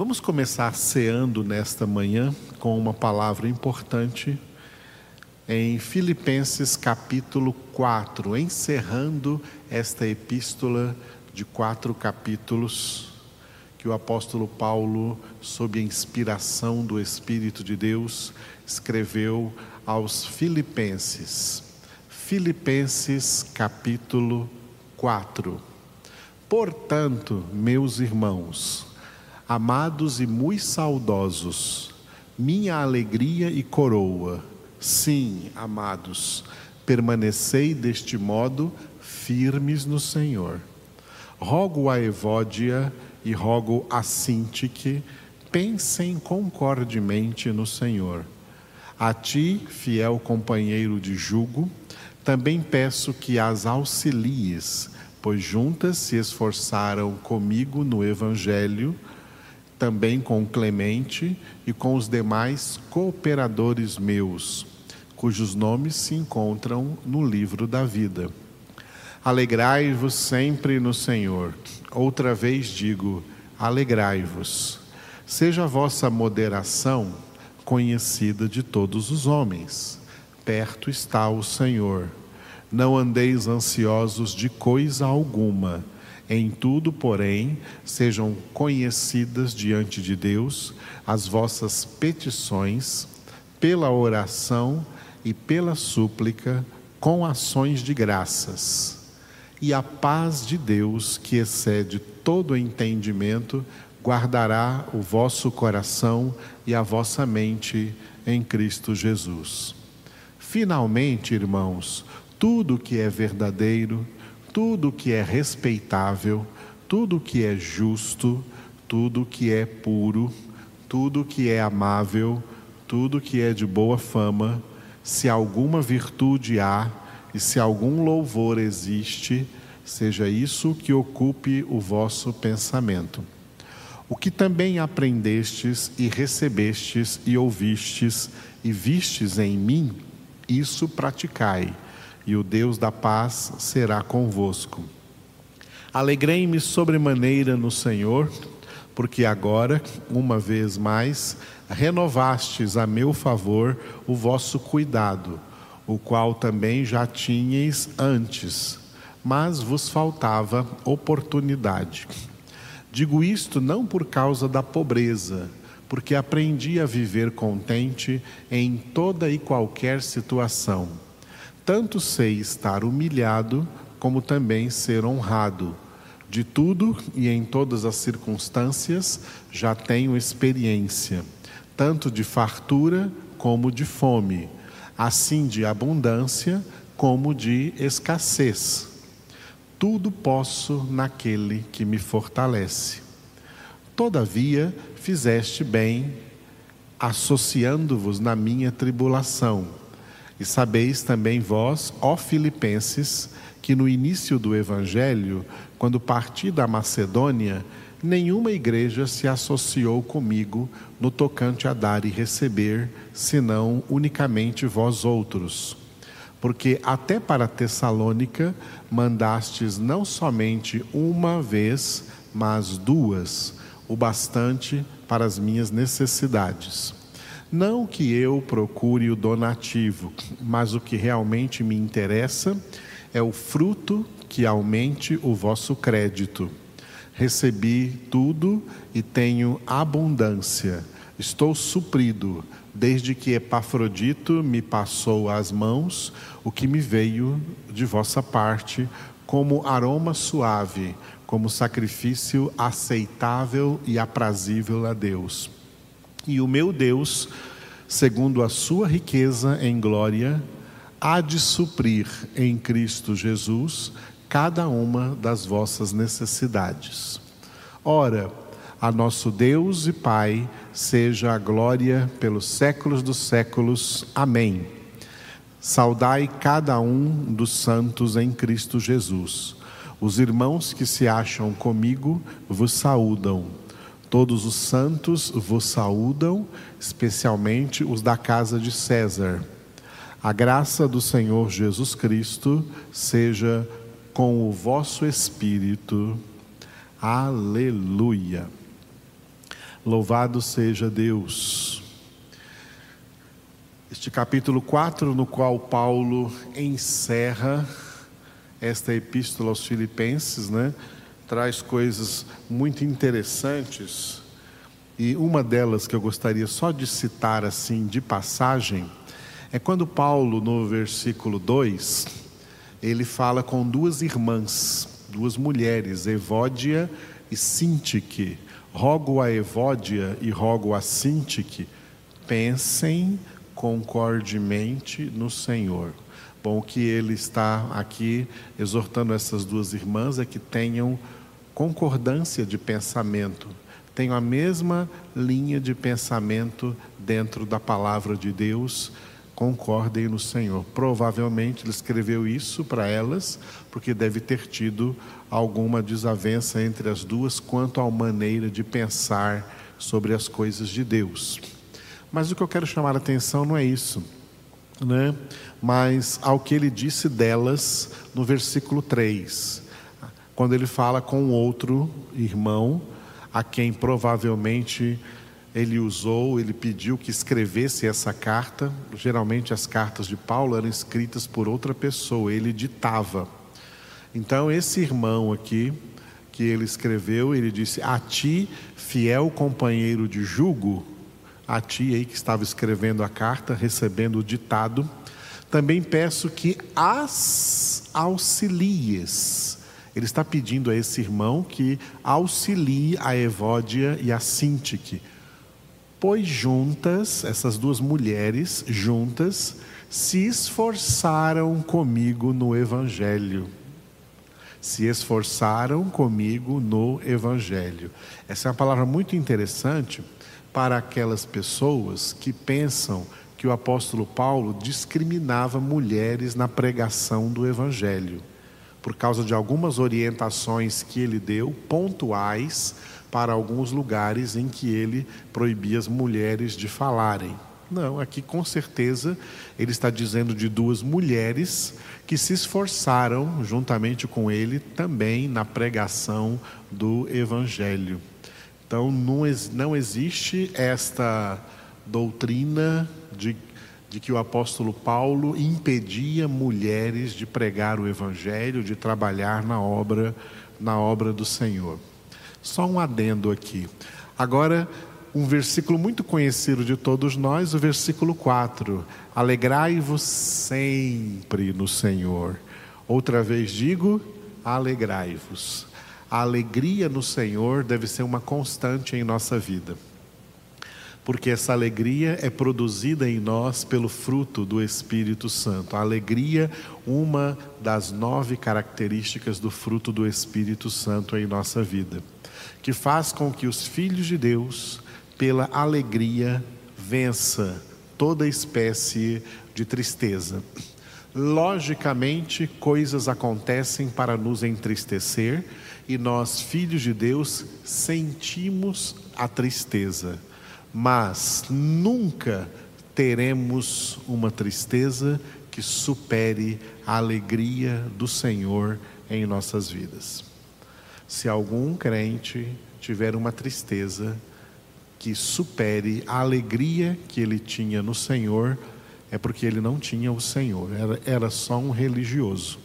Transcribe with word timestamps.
Vamos 0.00 0.18
começar 0.18 0.74
ceando 0.74 1.44
nesta 1.44 1.86
manhã 1.86 2.34
com 2.58 2.78
uma 2.78 2.94
palavra 2.94 3.46
importante 3.46 4.38
em 5.46 5.78
Filipenses 5.78 6.74
capítulo 6.74 7.52
4, 7.52 8.34
encerrando 8.34 9.38
esta 9.70 10.06
epístola 10.06 10.96
de 11.34 11.44
quatro 11.44 11.92
capítulos 11.92 13.12
que 13.76 13.86
o 13.86 13.92
apóstolo 13.92 14.48
Paulo, 14.48 15.20
sob 15.42 15.78
a 15.78 15.82
inspiração 15.82 16.82
do 16.82 16.98
Espírito 16.98 17.62
de 17.62 17.76
Deus, 17.76 18.32
escreveu 18.66 19.52
aos 19.84 20.24
Filipenses. 20.24 21.62
Filipenses 22.08 23.44
capítulo 23.52 24.48
4. 24.96 25.60
Portanto, 26.48 27.44
meus 27.52 28.00
irmãos, 28.00 28.89
amados 29.50 30.20
e 30.20 30.28
muito 30.28 30.62
saudosos, 30.62 31.90
minha 32.38 32.76
alegria 32.76 33.50
e 33.50 33.64
coroa, 33.64 34.44
sim, 34.78 35.50
amados, 35.56 36.44
permanecei 36.86 37.74
deste 37.74 38.16
modo 38.16 38.72
firmes 39.00 39.84
no 39.84 39.98
Senhor. 39.98 40.60
Rogo 41.36 41.90
a 41.90 42.00
Evódia 42.00 42.92
e 43.24 43.32
rogo 43.32 43.84
a 43.90 44.04
Sintique, 44.04 45.02
pensem 45.50 46.16
concordemente 46.20 47.50
no 47.50 47.66
Senhor. 47.66 48.24
A 48.96 49.12
ti, 49.12 49.66
fiel 49.68 50.20
companheiro 50.20 51.00
de 51.00 51.16
jugo, 51.16 51.68
também 52.22 52.60
peço 52.60 53.12
que 53.12 53.36
as 53.36 53.66
auxilies, 53.66 54.90
pois 55.20 55.42
juntas 55.42 55.98
se 55.98 56.14
esforçaram 56.14 57.14
comigo 57.14 57.82
no 57.82 58.04
Evangelho, 58.04 58.94
também 59.80 60.20
com 60.20 60.44
Clemente 60.44 61.34
e 61.66 61.72
com 61.72 61.94
os 61.94 62.06
demais 62.06 62.78
cooperadores 62.90 63.96
meus, 63.96 64.66
cujos 65.16 65.54
nomes 65.54 65.96
se 65.96 66.14
encontram 66.14 66.98
no 67.04 67.26
livro 67.26 67.66
da 67.66 67.82
vida. 67.82 68.28
Alegrai-vos 69.24 70.12
sempre 70.12 70.78
no 70.78 70.92
Senhor. 70.92 71.54
Outra 71.92 72.34
vez 72.34 72.66
digo: 72.66 73.22
alegrai-vos. 73.58 74.80
Seja 75.24 75.64
a 75.64 75.66
vossa 75.66 76.10
moderação 76.10 77.14
conhecida 77.64 78.46
de 78.46 78.62
todos 78.62 79.10
os 79.10 79.26
homens. 79.26 79.98
Perto 80.44 80.90
está 80.90 81.30
o 81.30 81.42
Senhor. 81.42 82.08
Não 82.70 82.98
andeis 82.98 83.46
ansiosos 83.46 84.34
de 84.34 84.50
coisa 84.50 85.06
alguma 85.06 85.82
em 86.30 86.48
tudo, 86.48 86.92
porém, 86.92 87.58
sejam 87.84 88.36
conhecidas 88.54 89.52
diante 89.52 90.00
de 90.00 90.14
Deus 90.14 90.72
as 91.04 91.26
vossas 91.26 91.84
petições, 91.84 93.08
pela 93.58 93.90
oração 93.90 94.86
e 95.24 95.34
pela 95.34 95.74
súplica, 95.74 96.64
com 97.00 97.26
ações 97.26 97.82
de 97.82 97.92
graças. 97.92 99.10
E 99.60 99.74
a 99.74 99.82
paz 99.82 100.46
de 100.46 100.56
Deus, 100.56 101.18
que 101.18 101.36
excede 101.36 101.98
todo 101.98 102.56
entendimento, 102.56 103.66
guardará 104.02 104.86
o 104.94 105.00
vosso 105.00 105.50
coração 105.50 106.32
e 106.64 106.76
a 106.76 106.80
vossa 106.80 107.26
mente 107.26 107.92
em 108.24 108.40
Cristo 108.40 108.94
Jesus. 108.94 109.74
Finalmente, 110.38 111.34
irmãos, 111.34 112.04
tudo 112.38 112.78
que 112.78 112.98
é 112.98 113.08
verdadeiro, 113.08 114.06
tudo 114.52 114.90
que 114.90 115.12
é 115.12 115.22
respeitável, 115.22 116.46
tudo 116.88 117.20
que 117.20 117.44
é 117.44 117.56
justo, 117.56 118.44
tudo 118.88 119.24
que 119.24 119.52
é 119.52 119.64
puro, 119.64 120.32
tudo 120.88 121.24
que 121.24 121.48
é 121.48 121.60
amável, 121.60 122.42
tudo 122.88 123.20
que 123.20 123.40
é 123.40 123.54
de 123.54 123.64
boa 123.64 123.96
fama, 123.96 124.60
se 125.04 125.28
alguma 125.28 125.80
virtude 125.80 126.58
há 126.58 126.90
e 127.32 127.38
se 127.38 127.60
algum 127.60 128.04
louvor 128.04 128.58
existe, 128.58 129.46
seja 129.84 130.28
isso 130.28 130.74
que 130.74 130.92
ocupe 130.92 131.64
o 131.68 131.78
vosso 131.78 132.32
pensamento. 132.32 133.24
O 134.08 134.16
que 134.16 134.30
também 134.32 134.80
aprendestes 134.80 135.92
e 135.96 136.08
recebestes 136.08 137.20
e 137.24 137.38
ouvistes 137.38 138.28
e 138.64 138.72
vistes 138.72 139.38
em 139.38 139.56
mim, 139.56 139.92
isso 140.48 140.88
praticai 140.88 141.72
e 142.26 142.36
o 142.36 142.42
Deus 142.42 142.78
da 142.78 142.92
paz 142.92 143.52
será 143.58 144.02
convosco. 144.02 144.82
Alegrei-me 145.92 146.60
sobremaneira 146.60 147.56
no 147.56 147.70
Senhor, 147.70 148.30
porque 148.94 149.24
agora, 149.24 149.82
uma 150.08 150.38
vez 150.38 150.78
mais, 150.78 151.36
renovastes 151.68 152.76
a 152.76 152.86
meu 152.86 153.12
favor 153.12 153.76
o 154.06 154.14
vosso 154.14 154.58
cuidado, 154.58 155.40
o 155.86 155.98
qual 155.98 156.34
também 156.34 156.84
já 156.84 157.06
tinhais 157.06 157.88
antes, 157.98 158.78
mas 159.24 159.60
vos 159.60 159.88
faltava 159.88 160.66
oportunidade. 160.84 162.06
Digo 162.92 163.24
isto 163.24 163.60
não 163.60 163.84
por 163.84 164.04
causa 164.04 164.48
da 164.48 164.62
pobreza, 164.62 165.48
porque 165.88 166.14
aprendi 166.14 166.78
a 166.78 166.86
viver 166.86 167.32
contente 167.32 168.22
em 168.50 168.76
toda 168.76 169.28
e 169.28 169.38
qualquer 169.38 170.02
situação 170.02 170.88
tanto 171.64 172.00
sei 172.00 172.38
estar 172.38 172.84
humilhado, 172.84 173.66
como 173.98 174.22
também 174.22 174.70
ser 174.70 175.04
honrado. 175.04 175.76
De 176.28 176.44
tudo 176.44 176.96
e 177.14 177.28
em 177.28 177.44
todas 177.44 177.84
as 177.84 177.96
circunstâncias 177.96 179.20
já 179.50 179.74
tenho 179.74 180.16
experiência, 180.16 181.24
tanto 181.76 182.10
de 182.10 182.22
fartura 182.22 183.10
como 183.36 183.70
de 183.70 183.84
fome, 183.84 184.48
assim 184.96 185.46
de 185.46 185.64
abundância 185.64 186.64
como 186.96 187.34
de 187.34 187.74
escassez. 187.78 188.88
Tudo 189.78 190.10
posso 190.10 190.86
naquele 190.90 191.64
que 191.72 191.84
me 191.84 191.98
fortalece. 191.98 193.00
Todavia, 193.96 194.74
fizeste 194.94 195.64
bem, 195.64 196.14
associando-vos 196.98 198.20
na 198.20 198.36
minha 198.36 198.70
tribulação 198.70 199.79
e 200.40 200.44
sabeis 200.46 201.02
também 201.02 201.38
vós, 201.38 201.92
ó 202.00 202.16
Filipenses, 202.16 203.28
que 203.60 203.76
no 203.76 203.86
início 203.86 204.38
do 204.38 204.56
Evangelho, 204.56 205.44
quando 205.78 206.00
parti 206.00 206.50
da 206.50 206.66
Macedônia, 206.66 207.62
nenhuma 208.02 208.50
igreja 208.50 209.06
se 209.06 209.28
associou 209.28 210.02
comigo 210.02 210.66
no 210.98 211.10
tocante 211.10 211.68
a 211.68 211.74
dar 211.74 212.06
e 212.06 212.08
receber, 212.08 212.88
senão 213.12 213.82
unicamente 213.86 214.64
vós 214.64 215.04
outros. 215.04 215.76
Porque 216.40 216.80
até 216.82 217.20
para 217.20 217.46
Tessalônica 217.46 218.54
mandastes 218.90 219.76
não 219.76 220.06
somente 220.06 220.82
uma 220.90 221.42
vez, 221.42 222.04
mas 222.32 222.78
duas, 222.78 223.52
o 223.86 223.94
bastante 223.94 224.86
para 225.06 225.26
as 225.26 225.38
minhas 225.38 225.70
necessidades. 225.70 226.99
Não 227.52 227.84
que 227.84 228.12
eu 228.12 228.40
procure 228.40 229.10
o 229.10 229.16
donativo, 229.16 230.12
mas 230.40 230.72
o 230.72 230.80
que 230.80 230.94
realmente 230.94 231.64
me 231.64 231.74
interessa 231.74 232.56
é 233.12 233.20
o 233.20 233.32
fruto 233.32 234.06
que 234.28 234.46
aumente 234.46 235.18
o 235.20 235.34
vosso 235.34 235.74
crédito. 235.74 236.48
Recebi 237.12 237.88
tudo 238.08 238.62
e 238.94 239.02
tenho 239.02 239.60
abundância. 239.66 240.84
Estou 241.18 241.52
suprido, 241.52 242.44
desde 242.72 243.16
que 243.16 243.32
Epafrodito 243.32 244.44
me 244.44 244.62
passou 244.62 245.28
às 245.28 245.50
mãos 245.50 246.12
o 246.44 246.52
que 246.52 246.68
me 246.68 246.78
veio 246.78 247.40
de 247.68 247.84
vossa 247.84 248.22
parte, 248.22 248.88
como 249.26 249.66
aroma 249.66 250.14
suave, 250.14 250.94
como 251.26 251.50
sacrifício 251.50 252.52
aceitável 252.56 253.80
e 253.84 253.98
aprazível 253.98 254.86
a 254.86 254.94
Deus. 254.94 255.50
E 256.26 256.40
o 256.40 256.46
meu 256.46 256.72
Deus, 256.72 257.28
segundo 257.88 258.42
a 258.42 258.48
sua 258.48 258.86
riqueza 258.86 259.58
em 259.62 259.80
glória, 259.80 260.42
há 261.00 261.20
de 261.20 261.40
suprir 261.40 262.06
em 262.36 262.58
Cristo 262.58 263.16
Jesus 263.16 263.92
cada 264.28 264.68
uma 264.68 265.16
das 265.16 265.46
vossas 265.46 265.92
necessidades. 265.92 267.20
Ora, 267.84 268.30
a 268.80 268.92
nosso 268.92 269.30
Deus 269.30 269.86
e 269.86 269.92
Pai 269.92 270.48
seja 270.72 271.32
a 271.32 271.38
glória 271.38 272.10
pelos 272.20 272.46
séculos 272.46 273.02
dos 273.02 273.16
séculos. 273.16 274.06
Amém. 274.14 274.66
Saudai 275.60 276.28
cada 276.40 276.80
um 276.80 277.10
dos 277.34 277.52
santos 277.52 278.16
em 278.16 278.32
Cristo 278.32 278.80
Jesus. 278.80 279.56
Os 280.00 280.18
irmãos 280.18 280.72
que 280.72 280.86
se 280.86 281.06
acham 281.06 281.52
comigo 281.52 282.22
vos 282.48 282.72
saúdam. 282.72 283.59
Todos 284.10 284.44
os 284.44 284.56
santos 284.56 285.30
vos 285.30 285.64
saúdam, 285.64 286.44
especialmente 286.80 287.84
os 287.84 288.02
da 288.02 288.16
casa 288.16 288.58
de 288.58 288.72
César. 288.72 289.40
A 290.20 290.32
graça 290.32 290.88
do 290.88 291.00
Senhor 291.00 291.48
Jesus 291.48 291.94
Cristo 291.94 292.66
seja 292.92 293.66
com 294.12 294.48
o 294.48 294.50
vosso 294.50 295.06
espírito. 295.06 296.18
Aleluia. 297.00 298.48
Louvado 299.86 300.42
seja 300.42 300.90
Deus. 300.90 301.80
Este 303.92 304.10
capítulo 304.10 304.60
4, 304.60 305.14
no 305.14 305.24
qual 305.24 305.56
Paulo 305.56 306.32
encerra 306.56 307.64
esta 308.60 308.92
epístola 308.92 309.50
aos 309.50 309.64
Filipenses, 309.64 310.50
né, 310.50 310.74
traz 311.30 311.62
coisas 311.62 312.26
muito 312.50 312.84
interessantes. 312.84 314.20
E 314.98 315.14
uma 315.14 315.44
delas 315.44 315.86
que 315.86 315.94
eu 315.94 316.00
gostaria 316.00 316.48
só 316.48 316.72
de 316.72 316.88
citar 316.88 317.44
assim 317.44 317.86
de 317.86 318.00
passagem 318.00 318.90
é 319.52 319.58
quando 319.60 319.86
Paulo, 319.86 320.40
no 320.40 320.66
versículo 320.66 321.38
2, 321.38 322.08
ele 322.82 323.04
fala 323.04 323.44
com 323.44 323.62
duas 323.64 324.02
irmãs, 324.02 325.06
duas 325.08 325.36
mulheres, 325.36 326.04
Evódia 326.08 326.90
e 327.30 327.36
Sintique 327.36 328.36
Rogo 328.72 329.20
a 329.20 329.30
Evódia 329.30 330.18
e 330.20 330.30
rogo 330.30 330.74
a 330.74 330.80
Sintique, 330.80 331.68
pensem 332.26 333.18
concordemente 333.54 335.04
no 335.04 335.28
Senhor. 335.30 335.92
Bom, 336.42 336.58
o 336.58 336.62
que 336.62 336.80
ele 336.80 337.12
está 337.12 337.68
aqui 337.72 338.26
exortando 338.58 339.12
essas 339.12 339.44
duas 339.44 339.74
irmãs 339.74 340.18
é 340.18 340.24
que 340.24 340.38
tenham 340.38 340.98
concordância 341.60 342.46
de 342.46 342.56
pensamento, 342.56 343.46
tenham 343.94 344.16
a 344.16 344.20
mesma 344.20 344.88
linha 345.14 345.60
de 345.60 345.74
pensamento 345.74 346.74
dentro 346.98 347.44
da 347.44 347.60
palavra 347.60 348.16
de 348.16 348.32
Deus, 348.32 348.90
concordem 349.34 350.08
no 350.08 350.18
Senhor. 350.18 350.64
Provavelmente 350.74 351.62
ele 351.62 351.68
escreveu 351.68 352.26
isso 352.26 352.64
para 352.64 352.86
elas, 352.86 353.38
porque 353.70 353.92
deve 353.92 354.20
ter 354.20 354.46
tido 354.46 354.96
alguma 355.30 355.82
desavença 355.82 356.62
entre 356.62 356.88
as 356.88 357.04
duas 357.04 357.38
quanto 357.38 357.78
à 357.82 357.90
maneira 357.90 358.48
de 358.48 358.64
pensar 358.64 359.74
sobre 359.78 360.14
as 360.14 360.28
coisas 360.28 360.70
de 360.70 360.82
Deus. 360.82 361.38
Mas 362.10 362.32
o 362.32 362.34
que 362.34 362.42
eu 362.42 362.48
quero 362.48 362.66
chamar 362.66 362.94
a 362.94 362.98
atenção 362.98 363.44
não 363.44 363.54
é 363.54 363.62
isso, 363.62 364.02
né? 364.82 365.14
mas 365.60 366.18
ao 366.22 366.40
que 366.40 366.54
ele 366.54 366.70
disse 366.70 367.06
delas 367.06 367.90
no 368.14 368.24
versículo 368.24 368.80
3, 368.80 369.68
quando 370.40 370.54
ele 370.54 370.66
fala 370.66 371.02
com 371.02 371.28
outro 371.28 371.90
irmão, 372.14 372.80
a 373.30 373.44
quem 373.44 373.74
provavelmente 373.74 374.98
ele 375.54 375.78
usou, 375.78 376.40
ele 376.40 376.54
pediu 376.54 376.96
que 376.96 377.10
escrevesse 377.10 377.86
essa 377.86 378.14
carta. 378.14 378.72
Geralmente 378.96 379.52
as 379.52 379.66
cartas 379.66 380.06
de 380.06 380.16
Paulo 380.16 380.56
eram 380.56 380.66
escritas 380.66 381.26
por 381.26 381.46
outra 381.46 381.74
pessoa, 381.74 382.32
ele 382.32 382.54
ditava. 382.54 383.28
Então 384.14 384.50
esse 384.50 384.80
irmão 384.80 385.30
aqui 385.30 385.74
que 386.32 386.44
ele 386.44 386.64
escreveu, 386.64 387.34
ele 387.34 387.52
disse: 387.52 387.82
"A 387.82 387.98
ti, 387.98 388.48
fiel 388.74 389.28
companheiro 389.28 390.08
de 390.08 390.24
jugo, 390.24 390.82
a 391.46 391.60
ti 391.60 391.94
aí 391.94 392.06
que 392.06 392.14
estava 392.14 392.42
escrevendo 392.42 393.04
a 393.04 393.10
carta, 393.10 393.52
recebendo 393.52 394.20
o 394.20 394.24
ditado, 394.24 394.88
também 395.50 395.82
peço 395.82 396.30
que 396.30 396.56
as 396.74 397.90
auxilies. 397.92 399.59
Ele 399.94 400.06
está 400.06 400.24
pedindo 400.24 400.70
a 400.70 400.76
esse 400.76 401.00
irmão 401.00 401.42
que 401.42 401.78
auxilie 402.02 402.96
a 403.00 403.16
Evódia 403.16 403.98
e 404.00 404.12
a 404.12 404.20
Sintique 404.20 405.00
pois 406.00 406.26
juntas, 406.26 407.24
essas 407.24 407.58
duas 407.58 407.78
mulheres 407.78 408.64
juntas, 408.66 409.56
se 409.90 410.26
esforçaram 410.26 411.60
comigo 411.60 412.32
no 412.32 412.56
Evangelho. 412.56 413.46
Se 414.62 414.86
esforçaram 414.86 415.84
comigo 415.90 416.58
no 416.58 417.00
Evangelho. 417.04 417.90
Essa 418.26 418.48
é 418.48 418.50
uma 418.50 418.56
palavra 418.56 418.86
muito 418.86 419.14
interessante 419.14 420.02
para 420.52 420.78
aquelas 420.78 421.26
pessoas 421.26 422.14
que 422.18 422.32
pensam 422.32 423.06
que 423.36 423.46
o 423.46 423.52
apóstolo 423.52 424.06
Paulo 424.06 424.54
discriminava 424.54 425.60
mulheres 425.60 426.34
na 426.34 426.48
pregação 426.48 427.30
do 427.30 427.46
Evangelho, 427.46 428.22
por 428.82 428.94
causa 428.94 429.22
de 429.22 429.34
algumas 429.34 429.78
orientações 429.78 430.82
que 430.82 431.00
ele 431.00 431.18
deu, 431.18 431.54
pontuais, 431.68 432.74
para 433.10 433.32
alguns 433.32 433.72
lugares 433.72 434.36
em 434.36 434.48
que 434.48 434.68
ele 434.72 435.06
proibia 435.32 435.78
as 435.78 435.88
mulheres 435.88 436.52
de 436.52 436.68
falarem. 436.68 437.34
Não, 437.70 438.00
aqui 438.00 438.20
com 438.20 438.44
certeza 438.44 439.16
ele 439.56 439.70
está 439.70 439.90
dizendo 439.90 440.34
de 440.34 440.48
duas 440.48 440.82
mulheres 440.82 441.74
que 442.04 442.18
se 442.18 442.32
esforçaram 442.32 443.44
juntamente 443.44 444.08
com 444.08 444.28
ele 444.30 444.58
também 444.58 445.28
na 445.28 445.44
pregação 445.44 446.40
do 446.68 447.08
Evangelho. 447.08 448.00
Então 448.66 448.90
não, 448.90 449.76
existe 449.76 450.50
esta 450.54 451.38
doutrina 451.86 452.88
de, 453.16 453.36
de 453.90 453.98
que 453.98 454.12
o 454.12 454.18
apóstolo 454.18 454.72
Paulo 454.72 455.36
impedia 455.36 456.28
mulheres 456.28 457.12
de 457.12 457.26
pregar 457.26 457.80
o 457.80 457.88
Evangelho, 457.88 458.62
de 458.62 458.76
trabalhar 458.76 459.44
na 459.44 459.60
obra, 459.60 460.14
na 460.60 460.78
obra 460.78 461.12
do 461.12 461.24
Senhor. 461.24 461.76
Só 462.40 462.64
um 462.66 462.78
adendo 462.78 463.32
aqui. 463.32 463.68
Agora, 464.16 464.68
um 465.12 465.26
versículo 465.26 465.76
muito 465.76 466.04
conhecido 466.04 466.64
de 466.64 466.76
todos 466.76 467.16
nós, 467.16 467.52
o 467.52 467.58
versículo 467.58 468.14
4. 468.14 468.84
Alegrai-vos 469.14 470.02
sempre 470.02 471.52
no 471.52 471.66
Senhor. 471.66 472.38
Outra 472.86 473.24
vez 473.24 473.50
digo, 473.50 474.00
alegrai-vos. 474.44 475.66
A 476.08 476.20
alegria 476.20 476.88
no 476.88 477.02
Senhor 477.02 477.64
deve 477.64 477.88
ser 477.88 478.04
uma 478.04 478.20
constante 478.20 478.94
em 478.94 479.02
nossa 479.02 479.36
vida. 479.36 479.76
Porque 481.10 481.30
essa 481.30 481.52
alegria 481.52 482.16
é 482.22 482.30
produzida 482.30 483.10
em 483.10 483.18
nós 483.18 483.64
pelo 483.64 483.88
fruto 483.88 484.44
do 484.44 484.62
Espírito 484.62 485.28
Santo. 485.28 485.74
A 485.74 485.80
alegria, 485.80 486.48
uma 486.86 487.36
das 487.60 487.90
nove 487.90 488.36
características 488.36 489.40
do 489.40 489.50
fruto 489.50 489.90
do 489.90 490.06
Espírito 490.06 490.70
Santo 490.70 491.16
em 491.16 491.26
nossa 491.26 491.64
vida 491.64 492.00
que 492.62 492.72
faz 492.72 493.10
com 493.10 493.32
que 493.32 493.48
os 493.48 493.66
filhos 493.66 494.06
de 494.06 494.16
Deus, 494.16 494.80
pela 495.18 495.48
alegria, 495.52 496.44
vença 496.76 497.60
toda 497.96 498.28
espécie 498.28 499.20
de 499.52 499.64
tristeza. 499.64 500.44
Logicamente, 501.12 502.46
coisas 502.46 503.08
acontecem 503.08 503.88
para 503.88 504.16
nos 504.16 504.44
entristecer 504.44 505.44
e 505.88 505.98
nós, 505.98 506.40
filhos 506.40 506.82
de 506.82 506.94
Deus, 506.94 507.44
sentimos 507.64 508.94
a 509.16 509.26
tristeza, 509.26 510.20
mas 510.72 511.44
nunca 511.50 512.48
teremos 512.94 513.98
uma 514.06 514.30
tristeza 514.30 515.20
que 515.50 515.62
supere 515.62 516.58
a 516.86 516.96
alegria 516.96 517.84
do 517.96 518.06
Senhor 518.06 518.78
em 519.10 519.26
nossas 519.26 519.70
vidas. 519.70 520.24
Se 521.08 521.28
algum 521.28 521.74
crente 521.74 522.46
tiver 522.80 523.16
uma 523.16 523.32
tristeza 523.32 524.16
que 524.98 525.14
supere 525.14 526.04
a 526.06 526.20
alegria 526.20 526.96
que 527.08 527.20
ele 527.20 527.38
tinha 527.38 527.82
no 527.82 527.94
Senhor, 527.94 528.56
é 529.10 529.18
porque 529.18 529.44
ele 529.44 529.60
não 529.60 529.78
tinha 529.78 530.12
o 530.12 530.20
Senhor, 530.20 530.70
era, 530.72 531.00
era 531.04 531.30
só 531.30 531.58
um 531.58 531.70
religioso, 531.70 532.58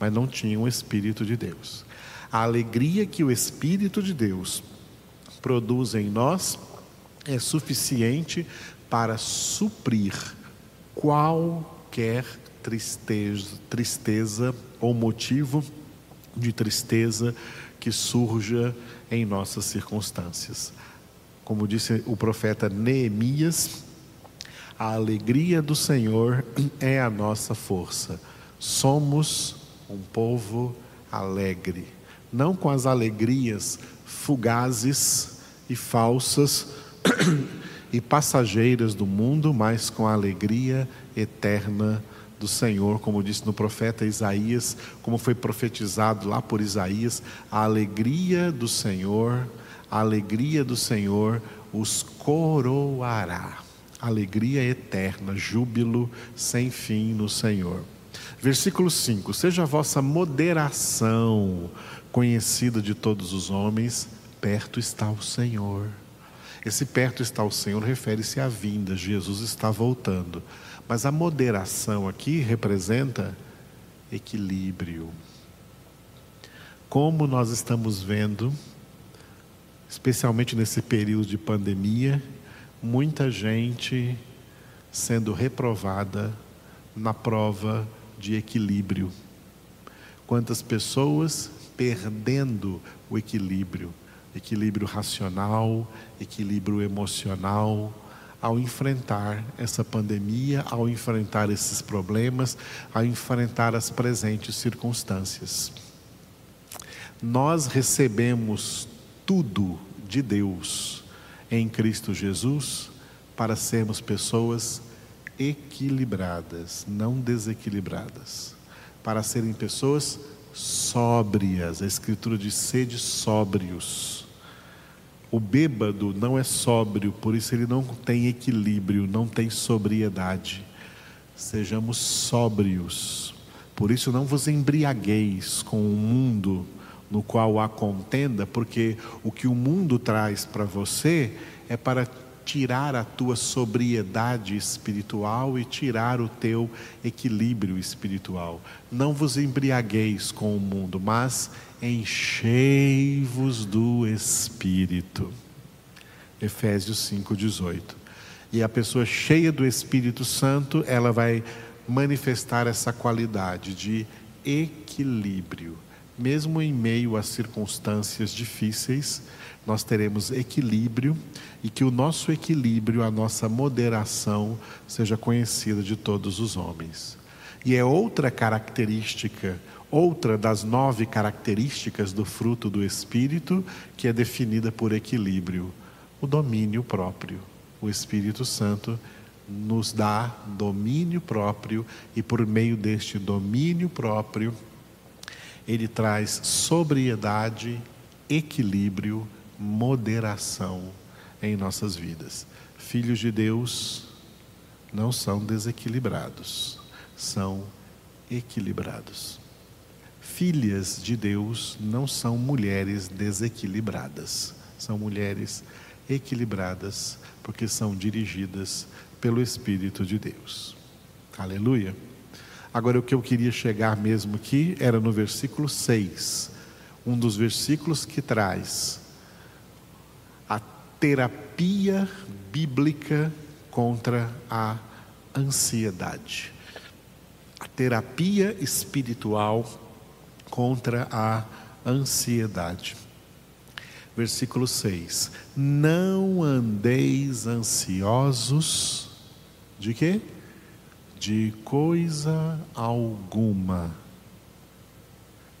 mas 0.00 0.12
não 0.12 0.26
tinha 0.26 0.58
o 0.58 0.66
Espírito 0.66 1.24
de 1.24 1.36
Deus. 1.36 1.84
A 2.32 2.42
alegria 2.42 3.06
que 3.06 3.22
o 3.22 3.30
Espírito 3.30 4.02
de 4.02 4.12
Deus 4.12 4.64
produz 5.40 5.94
em 5.94 6.10
nós 6.10 6.58
é 7.26 7.38
suficiente 7.38 8.46
para 8.88 9.18
suprir 9.18 10.14
qualquer 10.94 12.24
tristeza, 12.62 13.58
tristeza 13.68 14.54
ou 14.80 14.94
motivo 14.94 15.62
de 16.36 16.52
tristeza 16.52 17.34
que 17.78 17.90
surja 17.90 18.74
em 19.10 19.24
nossas 19.24 19.64
circunstâncias. 19.64 20.72
Como 21.44 21.66
disse 21.68 22.02
o 22.06 22.16
profeta 22.16 22.68
Neemias, 22.68 23.84
a 24.78 24.94
alegria 24.94 25.62
do 25.62 25.74
Senhor 25.74 26.44
é 26.80 27.00
a 27.00 27.08
nossa 27.08 27.54
força. 27.54 28.20
Somos 28.58 29.56
um 29.88 29.98
povo 29.98 30.74
alegre, 31.10 31.86
não 32.32 32.54
com 32.54 32.68
as 32.68 32.84
alegrias 32.84 33.78
fugazes 34.04 35.38
e 35.70 35.76
falsas 35.76 36.66
e 37.92 38.00
passageiras 38.00 38.94
do 38.94 39.06
mundo, 39.06 39.52
mas 39.54 39.90
com 39.90 40.06
a 40.06 40.12
alegria 40.12 40.88
eterna 41.16 42.02
do 42.38 42.46
Senhor, 42.46 43.00
como 43.00 43.22
disse 43.22 43.46
no 43.46 43.52
profeta 43.52 44.04
Isaías, 44.04 44.76
como 45.02 45.18
foi 45.18 45.34
profetizado 45.34 46.28
lá 46.28 46.42
por 46.42 46.60
Isaías, 46.60 47.22
a 47.50 47.64
alegria 47.64 48.52
do 48.52 48.68
Senhor, 48.68 49.46
a 49.90 50.00
alegria 50.00 50.64
do 50.64 50.76
Senhor 50.76 51.40
os 51.72 52.02
coroará. 52.02 53.58
Alegria 54.00 54.62
eterna, 54.62 55.34
júbilo 55.34 56.10
sem 56.34 56.70
fim 56.70 57.14
no 57.14 57.28
Senhor. 57.28 57.82
Versículo 58.40 58.90
5: 58.90 59.32
Seja 59.32 59.62
a 59.62 59.66
vossa 59.66 60.02
moderação 60.02 61.70
conhecida 62.12 62.82
de 62.82 62.94
todos 62.94 63.32
os 63.32 63.50
homens, 63.50 64.08
perto 64.40 64.78
está 64.78 65.10
o 65.10 65.22
Senhor. 65.22 65.88
Esse 66.64 66.84
perto 66.84 67.22
está 67.22 67.44
o 67.44 67.50
Senhor 67.50 67.82
refere-se 67.82 68.40
à 68.40 68.48
vinda, 68.48 68.96
Jesus 68.96 69.40
está 69.40 69.70
voltando. 69.70 70.42
Mas 70.88 71.04
a 71.04 71.12
moderação 71.12 72.08
aqui 72.08 72.38
representa 72.40 73.36
equilíbrio. 74.10 75.10
Como 76.88 77.26
nós 77.26 77.50
estamos 77.50 78.02
vendo, 78.02 78.52
especialmente 79.88 80.54
nesse 80.54 80.80
período 80.80 81.26
de 81.26 81.36
pandemia, 81.36 82.22
muita 82.82 83.30
gente 83.30 84.16
sendo 84.92 85.32
reprovada 85.32 86.32
na 86.94 87.12
prova 87.12 87.86
de 88.18 88.34
equilíbrio. 88.34 89.12
Quantas 90.26 90.62
pessoas 90.62 91.50
perdendo 91.76 92.80
o 93.10 93.18
equilíbrio, 93.18 93.92
equilíbrio 94.36 94.86
racional, 94.86 95.90
equilíbrio 96.20 96.82
emocional, 96.82 97.92
ao 98.40 98.58
enfrentar 98.58 99.42
essa 99.58 99.82
pandemia, 99.82 100.64
ao 100.70 100.88
enfrentar 100.88 101.50
esses 101.50 101.80
problemas, 101.80 102.56
ao 102.92 103.04
enfrentar 103.04 103.74
as 103.74 103.90
presentes 103.90 104.54
circunstâncias. 104.56 105.72
Nós 107.22 107.66
recebemos 107.66 108.86
tudo 109.24 109.78
de 110.06 110.20
Deus 110.22 111.02
em 111.50 111.68
Cristo 111.68 112.12
Jesus 112.12 112.90
para 113.34 113.56
sermos 113.56 114.00
pessoas 114.00 114.82
equilibradas, 115.38 116.84
não 116.88 117.18
desequilibradas, 117.20 118.54
para 119.02 119.22
serem 119.22 119.52
pessoas 119.52 120.18
sóbrias. 120.52 121.82
A 121.82 121.86
Escritura 121.86 122.36
diz: 122.36 122.54
sede 122.54 122.98
sóbrios. 122.98 124.25
O 125.36 125.38
bêbado 125.38 126.14
não 126.18 126.38
é 126.38 126.42
sóbrio, 126.42 127.12
por 127.12 127.34
isso 127.34 127.54
ele 127.54 127.66
não 127.66 127.82
tem 127.84 128.26
equilíbrio, 128.26 129.06
não 129.06 129.26
tem 129.26 129.50
sobriedade. 129.50 130.64
Sejamos 131.34 131.98
sóbrios. 131.98 133.34
Por 133.74 133.90
isso 133.90 134.10
não 134.10 134.24
vos 134.24 134.48
embriagueis 134.48 135.60
com 135.60 135.76
o 135.76 135.94
mundo 135.94 136.64
no 137.10 137.22
qual 137.22 137.60
há 137.60 137.68
contenda, 137.68 138.46
porque 138.46 138.96
o 139.22 139.30
que 139.30 139.46
o 139.46 139.54
mundo 139.54 139.98
traz 139.98 140.46
para 140.46 140.64
você 140.64 141.36
é 141.68 141.76
para 141.76 142.06
tirar 142.46 142.94
a 142.94 143.04
tua 143.04 143.34
sobriedade 143.34 144.56
espiritual 144.56 145.58
e 145.58 145.64
tirar 145.64 146.20
o 146.20 146.28
teu 146.28 146.70
equilíbrio 147.04 147.76
espiritual. 147.76 148.62
Não 148.90 149.12
vos 149.12 149.36
embriagueis 149.36 150.30
com 150.30 150.56
o 150.56 150.60
mundo, 150.60 151.00
mas 151.00 151.50
enchei-vos 151.82 153.66
do 153.66 154.06
Espírito. 154.06 155.32
Efésios 156.40 157.10
5,18. 157.10 157.82
E 158.52 158.62
a 158.62 158.68
pessoa 158.68 159.04
cheia 159.04 159.50
do 159.50 159.66
Espírito 159.66 160.24
Santo, 160.24 160.84
ela 160.86 161.10
vai 161.10 161.42
manifestar 161.88 162.68
essa 162.68 162.92
qualidade 162.92 163.74
de 163.74 164.06
equilíbrio. 164.44 165.76
Mesmo 166.16 166.62
em 166.62 166.72
meio 166.72 167.16
a 167.16 167.22
circunstâncias 167.22 168.30
difíceis, 168.30 169.22
nós 169.66 169.82
teremos 169.82 170.30
equilíbrio 170.30 171.16
e 171.62 171.68
que 171.68 171.82
o 171.82 171.90
nosso 171.90 172.30
equilíbrio, 172.30 173.02
a 173.02 173.10
nossa 173.10 173.48
moderação, 173.48 174.56
seja 174.86 175.16
conhecida 175.16 175.82
de 175.82 175.96
todos 175.96 176.38
os 176.38 176.56
homens. 176.56 177.18
E 177.64 177.74
é 177.74 177.84
outra 177.84 178.30
característica, 178.30 179.60
outra 179.90 180.38
das 180.38 180.62
nove 180.62 181.04
características 181.04 182.12
do 182.12 182.24
fruto 182.24 182.70
do 182.70 182.84
Espírito, 182.84 183.64
que 183.96 184.06
é 184.06 184.12
definida 184.12 184.70
por 184.70 184.92
equilíbrio: 184.92 185.72
o 186.20 186.26
domínio 186.26 186.84
próprio. 186.84 187.40
O 187.82 187.90
Espírito 187.90 188.44
Santo 188.44 188.98
nos 189.48 189.92
dá 189.92 190.34
domínio 190.46 191.20
próprio 191.20 191.84
e, 192.14 192.22
por 192.22 192.46
meio 192.46 192.76
deste 192.76 193.18
domínio 193.18 193.88
próprio, 193.88 194.54
ele 195.66 195.88
traz 195.88 196.40
sobriedade, 196.44 197.80
equilíbrio, 198.28 199.26
moderação 199.58 200.92
em 201.42 201.56
nossas 201.56 201.96
vidas. 201.96 202.46
Filhos 202.76 203.18
de 203.18 203.30
Deus 203.30 204.04
não 204.92 205.10
são 205.10 205.44
desequilibrados, 205.44 206.78
são 207.16 207.64
equilibrados. 208.30 209.40
Filhas 210.20 211.00
de 211.02 211.16
Deus 211.16 211.76
não 211.80 212.06
são 212.06 212.36
mulheres 212.36 213.08
desequilibradas, 213.08 214.54
são 214.78 214.98
mulheres 214.98 215.62
equilibradas, 216.08 217.18
porque 217.42 217.66
são 217.66 217.94
dirigidas 217.94 218.86
pelo 219.20 219.40
Espírito 219.40 220.04
de 220.04 220.18
Deus. 220.18 220.76
Aleluia. 221.38 221.96
Agora, 222.72 222.98
o 222.98 223.02
que 223.02 223.14
eu 223.14 223.22
queria 223.22 223.50
chegar 223.50 223.96
mesmo 223.96 224.36
aqui 224.36 224.76
era 224.78 225.00
no 225.00 225.10
versículo 225.10 225.68
6, 225.68 226.50
um 227.06 227.18
dos 227.18 227.36
versículos 227.36 228.04
que 228.04 228.20
traz 228.20 229.00
terapia 231.06 232.08
bíblica 232.50 233.32
contra 233.70 234.28
a 234.50 234.76
ansiedade. 235.36 236.52
A 237.60 237.68
terapia 237.68 238.56
espiritual 238.58 239.64
contra 240.50 241.06
a 241.12 241.44
ansiedade. 241.86 242.96
Versículo 244.16 244.66
6: 244.66 245.30
Não 245.56 246.42
andeis 246.42 247.46
ansiosos 247.46 249.08
de 249.78 249.94
quê? 249.94 250.20
De 251.20 251.54
coisa 251.64 252.60
alguma. 252.74 253.94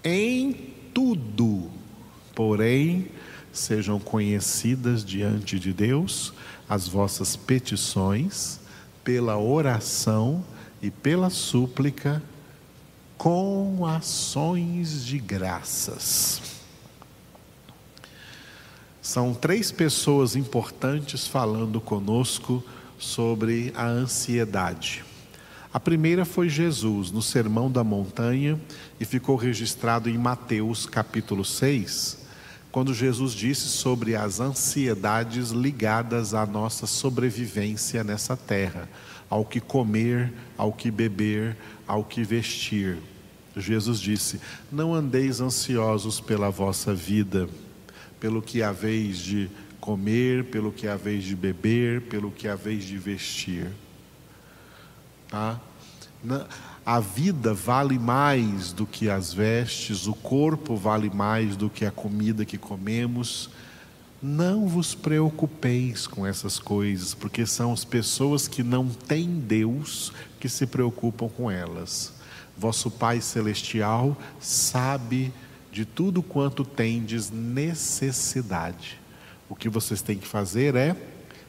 Em 0.02 0.74
tudo, 0.92 1.70
porém, 2.34 3.12
sejam 3.58 3.98
conhecidas 3.98 5.04
diante 5.04 5.58
de 5.58 5.72
Deus 5.72 6.32
as 6.68 6.88
vossas 6.88 7.36
petições 7.36 8.60
pela 9.02 9.38
oração 9.38 10.44
e 10.82 10.90
pela 10.90 11.30
súplica 11.30 12.22
com 13.16 13.86
ações 13.86 15.04
de 15.04 15.18
graças. 15.18 16.42
São 19.00 19.32
três 19.32 19.70
pessoas 19.70 20.34
importantes 20.34 21.26
falando 21.26 21.80
conosco 21.80 22.62
sobre 22.98 23.72
a 23.76 23.86
ansiedade. 23.86 25.04
A 25.72 25.78
primeira 25.78 26.24
foi 26.24 26.48
Jesus, 26.48 27.10
no 27.10 27.22
Sermão 27.22 27.70
da 27.70 27.84
Montanha, 27.84 28.60
e 28.98 29.04
ficou 29.04 29.36
registrado 29.36 30.08
em 30.08 30.18
Mateus 30.18 30.86
capítulo 30.86 31.44
6, 31.44 32.25
quando 32.76 32.92
Jesus 32.92 33.32
disse 33.32 33.68
sobre 33.68 34.14
as 34.14 34.38
ansiedades 34.38 35.48
ligadas 35.48 36.34
à 36.34 36.44
nossa 36.44 36.86
sobrevivência 36.86 38.04
nessa 38.04 38.36
terra, 38.36 38.86
ao 39.30 39.46
que 39.46 39.60
comer, 39.60 40.30
ao 40.58 40.70
que 40.74 40.90
beber, 40.90 41.56
ao 41.88 42.04
que 42.04 42.22
vestir. 42.22 42.98
Jesus 43.56 43.98
disse: 43.98 44.38
Não 44.70 44.94
andeis 44.94 45.40
ansiosos 45.40 46.20
pela 46.20 46.50
vossa 46.50 46.94
vida, 46.94 47.48
pelo 48.20 48.42
que 48.42 48.62
haveis 48.62 49.20
de 49.20 49.48
comer, 49.80 50.44
pelo 50.44 50.70
que 50.70 50.86
haveis 50.86 51.24
de 51.24 51.34
beber, 51.34 52.02
pelo 52.02 52.30
que 52.30 52.46
haveis 52.46 52.84
de 52.84 52.98
vestir. 52.98 53.70
Tá? 55.30 55.58
A 56.86 57.00
vida 57.00 57.52
vale 57.52 57.98
mais 57.98 58.72
do 58.72 58.86
que 58.86 59.10
as 59.10 59.34
vestes, 59.34 60.06
o 60.06 60.14
corpo 60.14 60.76
vale 60.76 61.10
mais 61.10 61.56
do 61.56 61.68
que 61.68 61.84
a 61.84 61.90
comida 61.90 62.44
que 62.44 62.56
comemos. 62.56 63.50
Não 64.22 64.68
vos 64.68 64.94
preocupeis 64.94 66.06
com 66.06 66.24
essas 66.24 66.60
coisas, 66.60 67.12
porque 67.12 67.44
são 67.44 67.72
as 67.72 67.84
pessoas 67.84 68.46
que 68.46 68.62
não 68.62 68.88
têm 68.88 69.28
Deus 69.40 70.12
que 70.38 70.48
se 70.48 70.64
preocupam 70.64 71.28
com 71.28 71.50
elas. 71.50 72.12
Vosso 72.56 72.88
Pai 72.88 73.20
Celestial 73.20 74.16
sabe 74.38 75.32
de 75.72 75.84
tudo 75.84 76.22
quanto 76.22 76.64
tendes 76.64 77.32
necessidade. 77.32 79.00
O 79.48 79.56
que 79.56 79.68
vocês 79.68 80.02
têm 80.02 80.18
que 80.18 80.28
fazer 80.28 80.76
é 80.76 80.94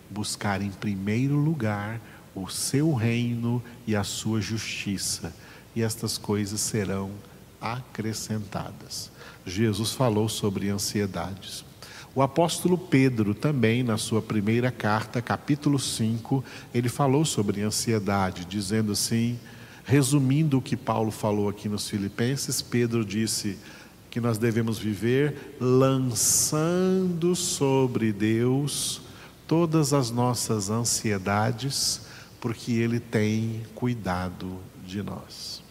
buscar 0.09 0.63
em 0.63 0.71
primeiro 0.71 1.35
lugar 1.35 2.01
o 2.43 2.49
seu 2.49 2.93
reino 2.93 3.61
e 3.85 3.95
a 3.95 4.03
sua 4.03 4.39
justiça, 4.39 5.33
e 5.75 5.81
estas 5.81 6.17
coisas 6.17 6.59
serão 6.61 7.11
acrescentadas. 7.59 9.11
Jesus 9.45 9.93
falou 9.93 10.29
sobre 10.29 10.69
ansiedades. 10.69 11.65
O 12.13 12.21
apóstolo 12.21 12.77
Pedro, 12.77 13.33
também, 13.33 13.83
na 13.83 13.97
sua 13.97 14.21
primeira 14.21 14.71
carta, 14.71 15.21
capítulo 15.21 15.77
5, 15.77 16.43
ele 16.73 16.89
falou 16.89 17.23
sobre 17.23 17.61
ansiedade, 17.61 18.45
dizendo 18.45 18.91
assim, 18.91 19.39
resumindo 19.85 20.57
o 20.57 20.61
que 20.61 20.75
Paulo 20.75 21.11
falou 21.11 21.47
aqui 21.47 21.69
nos 21.69 21.87
Filipenses, 21.89 22.61
Pedro 22.61 23.05
disse 23.05 23.57
que 24.09 24.19
nós 24.19 24.37
devemos 24.37 24.79
viver 24.79 25.55
lançando 25.59 27.35
sobre 27.35 28.11
Deus 28.11 29.01
todas 29.47 29.93
as 29.93 30.09
nossas 30.11 30.69
ansiedades, 30.69 32.06
porque 32.39 32.71
Ele 32.71 32.99
tem 32.99 33.63
cuidado 33.75 34.59
de 34.85 35.01
nós. 35.01 35.61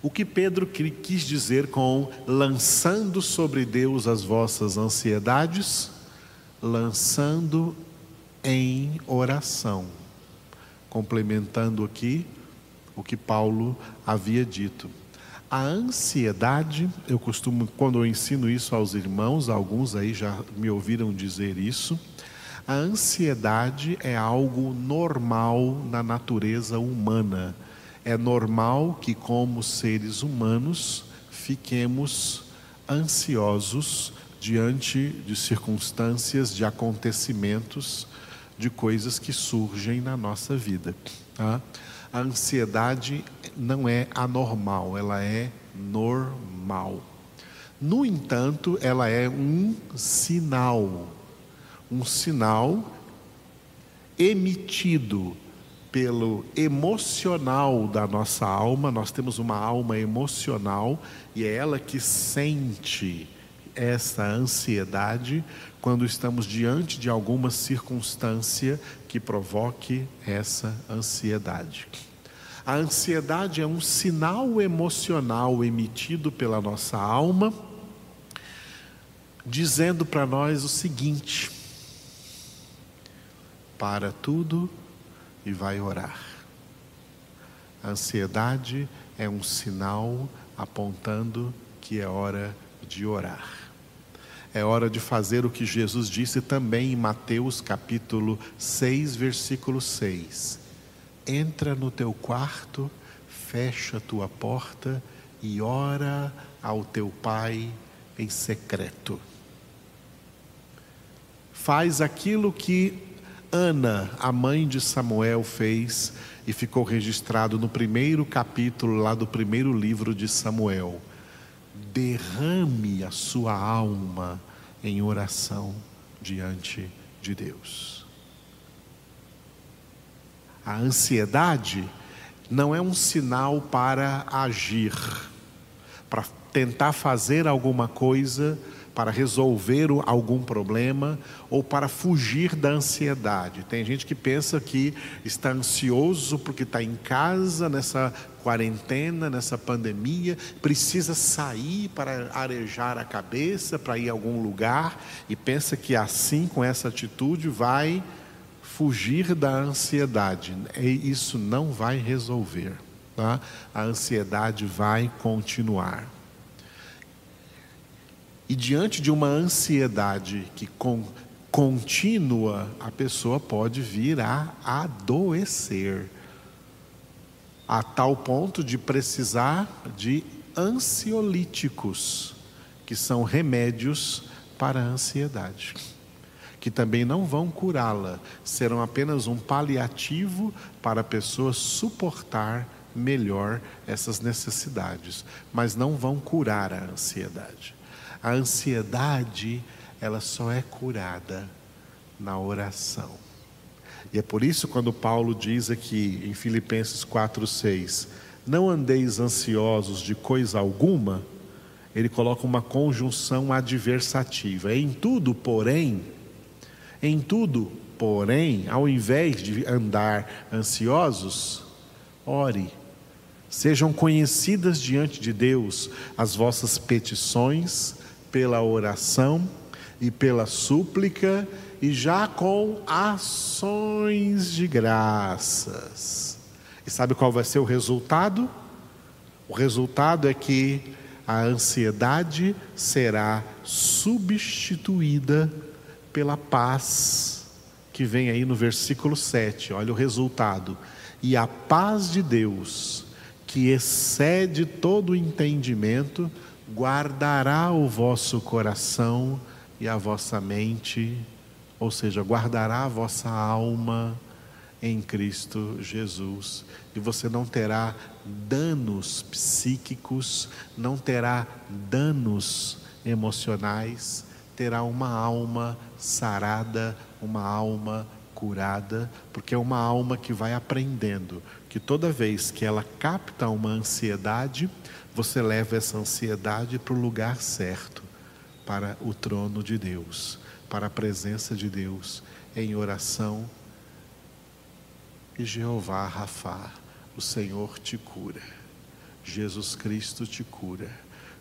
O 0.00 0.10
que 0.10 0.24
Pedro 0.24 0.66
quis 0.66 1.22
dizer 1.22 1.68
com 1.68 2.10
lançando 2.26 3.20
sobre 3.20 3.64
Deus 3.64 4.06
as 4.06 4.22
vossas 4.22 4.76
ansiedades? 4.76 5.90
Lançando 6.62 7.74
em 8.44 9.00
oração. 9.06 9.86
Complementando 10.88 11.84
aqui 11.84 12.24
o 12.94 13.02
que 13.02 13.16
Paulo 13.16 13.76
havia 14.06 14.44
dito. 14.44 14.88
A 15.50 15.62
ansiedade, 15.62 16.88
eu 17.08 17.18
costumo, 17.18 17.66
quando 17.76 17.98
eu 17.98 18.06
ensino 18.06 18.50
isso 18.50 18.74
aos 18.74 18.94
irmãos, 18.94 19.48
alguns 19.48 19.96
aí 19.96 20.12
já 20.12 20.38
me 20.56 20.68
ouviram 20.68 21.12
dizer 21.12 21.56
isso, 21.56 21.98
a 22.68 22.74
ansiedade 22.74 23.96
é 24.02 24.14
algo 24.14 24.74
normal 24.74 25.82
na 25.90 26.02
natureza 26.02 26.78
humana. 26.78 27.56
É 28.04 28.14
normal 28.14 28.98
que, 29.00 29.14
como 29.14 29.62
seres 29.62 30.22
humanos, 30.22 31.06
fiquemos 31.30 32.42
ansiosos 32.86 34.12
diante 34.38 35.08
de 35.26 35.34
circunstâncias, 35.34 36.54
de 36.54 36.62
acontecimentos, 36.62 38.06
de 38.58 38.68
coisas 38.68 39.18
que 39.18 39.32
surgem 39.32 40.02
na 40.02 40.14
nossa 40.14 40.54
vida. 40.54 40.94
Tá? 41.34 41.62
A 42.12 42.18
ansiedade 42.18 43.24
não 43.56 43.88
é 43.88 44.08
anormal, 44.14 44.98
ela 44.98 45.24
é 45.24 45.50
normal. 45.74 47.02
No 47.80 48.04
entanto, 48.04 48.78
ela 48.82 49.08
é 49.08 49.26
um 49.26 49.74
sinal 49.96 51.16
um 51.90 52.04
sinal 52.04 52.92
emitido 54.18 55.36
pelo 55.90 56.44
emocional 56.54 57.86
da 57.88 58.06
nossa 58.06 58.46
alma, 58.46 58.90
nós 58.90 59.10
temos 59.10 59.38
uma 59.38 59.56
alma 59.56 59.98
emocional 59.98 61.00
e 61.34 61.44
é 61.44 61.54
ela 61.54 61.78
que 61.78 61.98
sente 61.98 63.28
essa 63.74 64.24
ansiedade 64.24 65.42
quando 65.80 66.04
estamos 66.04 66.44
diante 66.44 66.98
de 66.98 67.08
alguma 67.08 67.50
circunstância 67.50 68.78
que 69.06 69.18
provoque 69.18 70.04
essa 70.26 70.74
ansiedade. 70.90 71.86
A 72.66 72.74
ansiedade 72.74 73.62
é 73.62 73.66
um 73.66 73.80
sinal 73.80 74.60
emocional 74.60 75.64
emitido 75.64 76.30
pela 76.30 76.60
nossa 76.60 76.98
alma, 76.98 77.50
dizendo 79.46 80.04
para 80.04 80.26
nós 80.26 80.64
o 80.64 80.68
seguinte: 80.68 81.57
para 83.78 84.12
tudo 84.12 84.68
e 85.46 85.52
vai 85.52 85.80
orar. 85.80 86.18
A 87.82 87.90
ansiedade 87.90 88.88
é 89.16 89.28
um 89.28 89.42
sinal 89.42 90.28
apontando 90.56 91.54
que 91.80 92.00
é 92.00 92.08
hora 92.08 92.54
de 92.86 93.06
orar. 93.06 93.48
É 94.52 94.64
hora 94.64 94.90
de 94.90 94.98
fazer 94.98 95.46
o 95.46 95.50
que 95.50 95.64
Jesus 95.64 96.08
disse 96.08 96.40
também 96.40 96.92
em 96.92 96.96
Mateus 96.96 97.60
capítulo 97.60 98.38
6, 98.58 99.14
versículo 99.14 99.80
6. 99.80 100.58
Entra 101.26 101.74
no 101.74 101.90
teu 101.90 102.12
quarto, 102.12 102.90
fecha 103.28 103.98
a 103.98 104.00
tua 104.00 104.28
porta 104.28 105.02
e 105.40 105.60
ora 105.60 106.32
ao 106.62 106.84
teu 106.84 107.12
pai 107.22 107.70
em 108.18 108.28
secreto. 108.28 109.20
Faz 111.52 112.00
aquilo 112.00 112.52
que 112.52 113.07
Ana, 113.50 114.10
a 114.18 114.30
mãe 114.30 114.68
de 114.68 114.78
Samuel, 114.78 115.42
fez 115.42 116.12
e 116.46 116.52
ficou 116.52 116.84
registrado 116.84 117.58
no 117.58 117.68
primeiro 117.68 118.26
capítulo 118.26 118.96
lá 118.96 119.14
do 119.14 119.26
primeiro 119.26 119.72
livro 119.72 120.14
de 120.14 120.28
Samuel. 120.28 121.00
Derrame 121.92 123.02
a 123.04 123.10
sua 123.10 123.54
alma 123.54 124.38
em 124.84 125.00
oração 125.00 125.74
diante 126.20 126.90
de 127.22 127.34
Deus. 127.34 128.06
A 130.64 130.76
ansiedade 130.76 131.88
não 132.50 132.74
é 132.74 132.82
um 132.82 132.92
sinal 132.92 133.62
para 133.62 134.26
agir, 134.30 134.92
para 136.10 136.24
tentar 136.52 136.92
fazer 136.92 137.48
alguma 137.48 137.88
coisa 137.88 138.58
para 138.98 139.12
resolver 139.12 139.86
algum 140.06 140.42
problema 140.42 141.16
ou 141.48 141.62
para 141.62 141.86
fugir 141.86 142.56
da 142.56 142.70
ansiedade. 142.70 143.62
Tem 143.62 143.84
gente 143.84 144.04
que 144.04 144.12
pensa 144.12 144.58
que 144.58 144.92
está 145.24 145.52
ansioso 145.52 146.36
porque 146.36 146.64
está 146.64 146.82
em 146.82 146.96
casa 146.96 147.68
nessa 147.68 148.12
quarentena, 148.42 149.30
nessa 149.30 149.56
pandemia, 149.56 150.36
precisa 150.60 151.14
sair 151.14 151.88
para 151.90 152.28
arejar 152.34 152.98
a 152.98 153.04
cabeça, 153.04 153.78
para 153.78 153.96
ir 153.96 154.08
a 154.08 154.12
algum 154.12 154.42
lugar 154.42 155.00
e 155.28 155.36
pensa 155.36 155.76
que 155.76 155.94
assim, 155.94 156.48
com 156.48 156.64
essa 156.64 156.88
atitude, 156.88 157.48
vai 157.48 158.02
fugir 158.60 159.32
da 159.32 159.52
ansiedade. 159.52 160.56
E 160.76 161.08
isso 161.08 161.38
não 161.38 161.70
vai 161.70 161.98
resolver. 161.98 162.72
Tá? 163.14 163.40
A 163.72 163.82
ansiedade 163.82 164.66
vai 164.66 165.08
continuar. 165.22 166.17
E 168.48 168.56
diante 168.56 169.02
de 169.02 169.10
uma 169.10 169.26
ansiedade 169.26 170.50
que 170.56 170.66
com, 170.66 171.04
contínua, 171.50 172.68
a 172.80 172.90
pessoa 172.90 173.38
pode 173.38 173.82
vir 173.82 174.20
a 174.20 174.54
adoecer, 174.64 176.08
a 177.66 177.82
tal 177.82 178.16
ponto 178.16 178.64
de 178.64 178.78
precisar 178.78 179.68
de 179.96 180.24
ansiolíticos, 180.56 182.34
que 182.86 182.96
são 182.96 183.22
remédios 183.22 184.24
para 184.56 184.80
a 184.80 184.84
ansiedade, 184.84 185.74
que 186.58 186.70
também 186.70 187.04
não 187.04 187.26
vão 187.26 187.50
curá-la, 187.50 188.18
serão 188.42 188.82
apenas 188.82 189.26
um 189.26 189.36
paliativo 189.36 190.54
para 190.80 191.02
a 191.02 191.04
pessoa 191.04 191.52
suportar 191.52 192.66
melhor 192.96 193.60
essas 193.86 194.20
necessidades, 194.20 195.24
mas 195.52 195.76
não 195.76 195.96
vão 195.96 196.18
curar 196.18 196.72
a 196.72 196.84
ansiedade. 196.84 197.77
A 198.22 198.32
ansiedade, 198.32 199.62
ela 200.00 200.20
só 200.20 200.50
é 200.50 200.62
curada 200.62 201.48
na 202.18 202.38
oração. 202.38 203.10
E 204.12 204.18
é 204.18 204.22
por 204.22 204.42
isso 204.42 204.66
quando 204.66 204.92
Paulo 204.92 205.34
diz 205.34 205.70
aqui 205.70 206.22
em 206.24 206.34
Filipenses 206.34 207.04
4:6, 207.04 208.08
não 208.46 208.68
andeis 208.68 209.20
ansiosos 209.20 210.00
de 210.00 210.14
coisa 210.14 210.58
alguma, 210.58 211.22
ele 211.94 212.08
coloca 212.08 212.46
uma 212.46 212.62
conjunção 212.62 213.52
adversativa. 213.52 214.74
Em 214.74 214.90
tudo, 214.90 215.34
porém, 215.34 216.02
em 217.02 217.20
tudo, 217.20 217.70
porém, 217.98 218.68
ao 218.68 218.88
invés 218.88 219.42
de 219.42 219.66
andar 219.66 220.48
ansiosos, 220.52 221.62
ore. 222.24 222.72
Sejam 223.50 223.92
conhecidas 223.92 224.80
diante 224.80 225.20
de 225.20 225.32
Deus 225.32 225.90
as 226.16 226.34
vossas 226.34 226.78
petições 226.78 227.94
pela 228.38 228.62
oração 228.62 229.50
e 230.00 230.12
pela 230.12 230.46
súplica 230.46 231.44
e 231.82 231.92
já 231.92 232.28
com 232.28 232.80
ações 232.86 234.52
de 234.52 234.68
graças. 234.68 236.38
E 236.86 236.90
sabe 236.90 237.16
qual 237.16 237.32
vai 237.32 237.42
ser 237.42 237.58
o 237.58 237.64
resultado? 237.64 238.48
O 239.48 239.52
resultado 239.52 240.28
é 240.28 240.34
que 240.34 240.94
a 241.26 241.40
ansiedade 241.40 242.54
será 242.76 243.42
substituída 243.64 245.52
pela 246.12 246.36
paz, 246.36 247.44
que 247.92 248.04
vem 248.04 248.30
aí 248.30 248.44
no 248.44 248.54
versículo 248.54 249.16
7. 249.16 249.72
Olha 249.72 249.92
o 249.92 249.96
resultado. 249.96 250.78
E 251.20 251.36
a 251.36 251.48
paz 251.48 252.12
de 252.12 252.22
Deus, 252.22 253.04
que 253.48 253.70
excede 253.70 254.64
todo 254.64 255.10
o 255.10 255.16
entendimento, 255.16 256.30
guardará 256.74 257.70
o 257.70 257.88
vosso 257.88 258.40
coração 258.40 259.40
e 259.80 259.88
a 259.88 259.96
vossa 259.96 260.40
mente, 260.40 261.18
ou 261.78 261.90
seja, 261.90 262.22
guardará 262.22 262.84
a 262.84 262.88
vossa 262.88 263.30
alma 263.30 264.18
em 264.82 265.00
Cristo 265.00 265.76
Jesus. 265.80 266.64
E 266.94 267.00
você 267.00 267.28
não 267.28 267.44
terá 267.44 267.94
danos 268.24 269.22
psíquicos, 269.22 270.48
não 270.76 270.96
terá 270.96 271.46
danos 271.68 272.78
emocionais, 273.04 274.24
terá 274.54 274.82
uma 274.82 275.08
alma 275.08 275.78
sarada, 275.96 276.96
uma 277.22 277.42
alma 277.42 278.06
curada, 278.34 279.10
porque 279.32 279.54
é 279.54 279.58
uma 279.58 279.78
alma 279.78 280.16
que 280.16 280.32
vai 280.32 280.54
aprendendo 280.54 281.42
que 281.68 281.80
toda 281.80 282.10
vez 282.10 282.50
que 282.50 282.64
ela 282.64 282.84
capta 282.98 283.48
uma 283.48 283.68
ansiedade, 283.68 284.70
você 285.14 285.42
leva 285.42 285.76
essa 285.76 285.98
ansiedade 285.98 286.78
para 286.78 286.94
o 286.94 287.00
lugar 287.00 287.36
certo, 287.36 288.02
para 288.66 288.96
o 289.00 289.12
trono 289.12 289.62
de 289.62 289.78
Deus, 289.78 290.38
para 290.68 290.86
a 290.86 290.90
presença 290.90 291.54
de 291.54 291.68
Deus 291.68 292.22
em 292.54 292.74
oração 292.74 293.48
e 295.38 295.44
Jeová 295.44 296.06
Rafá, 296.06 296.72
o 297.16 297.20
Senhor 297.20 297.78
te 297.78 297.96
cura. 297.96 298.42
Jesus 299.24 299.76
Cristo 299.76 300.26
te 300.26 300.42
cura. 300.42 300.90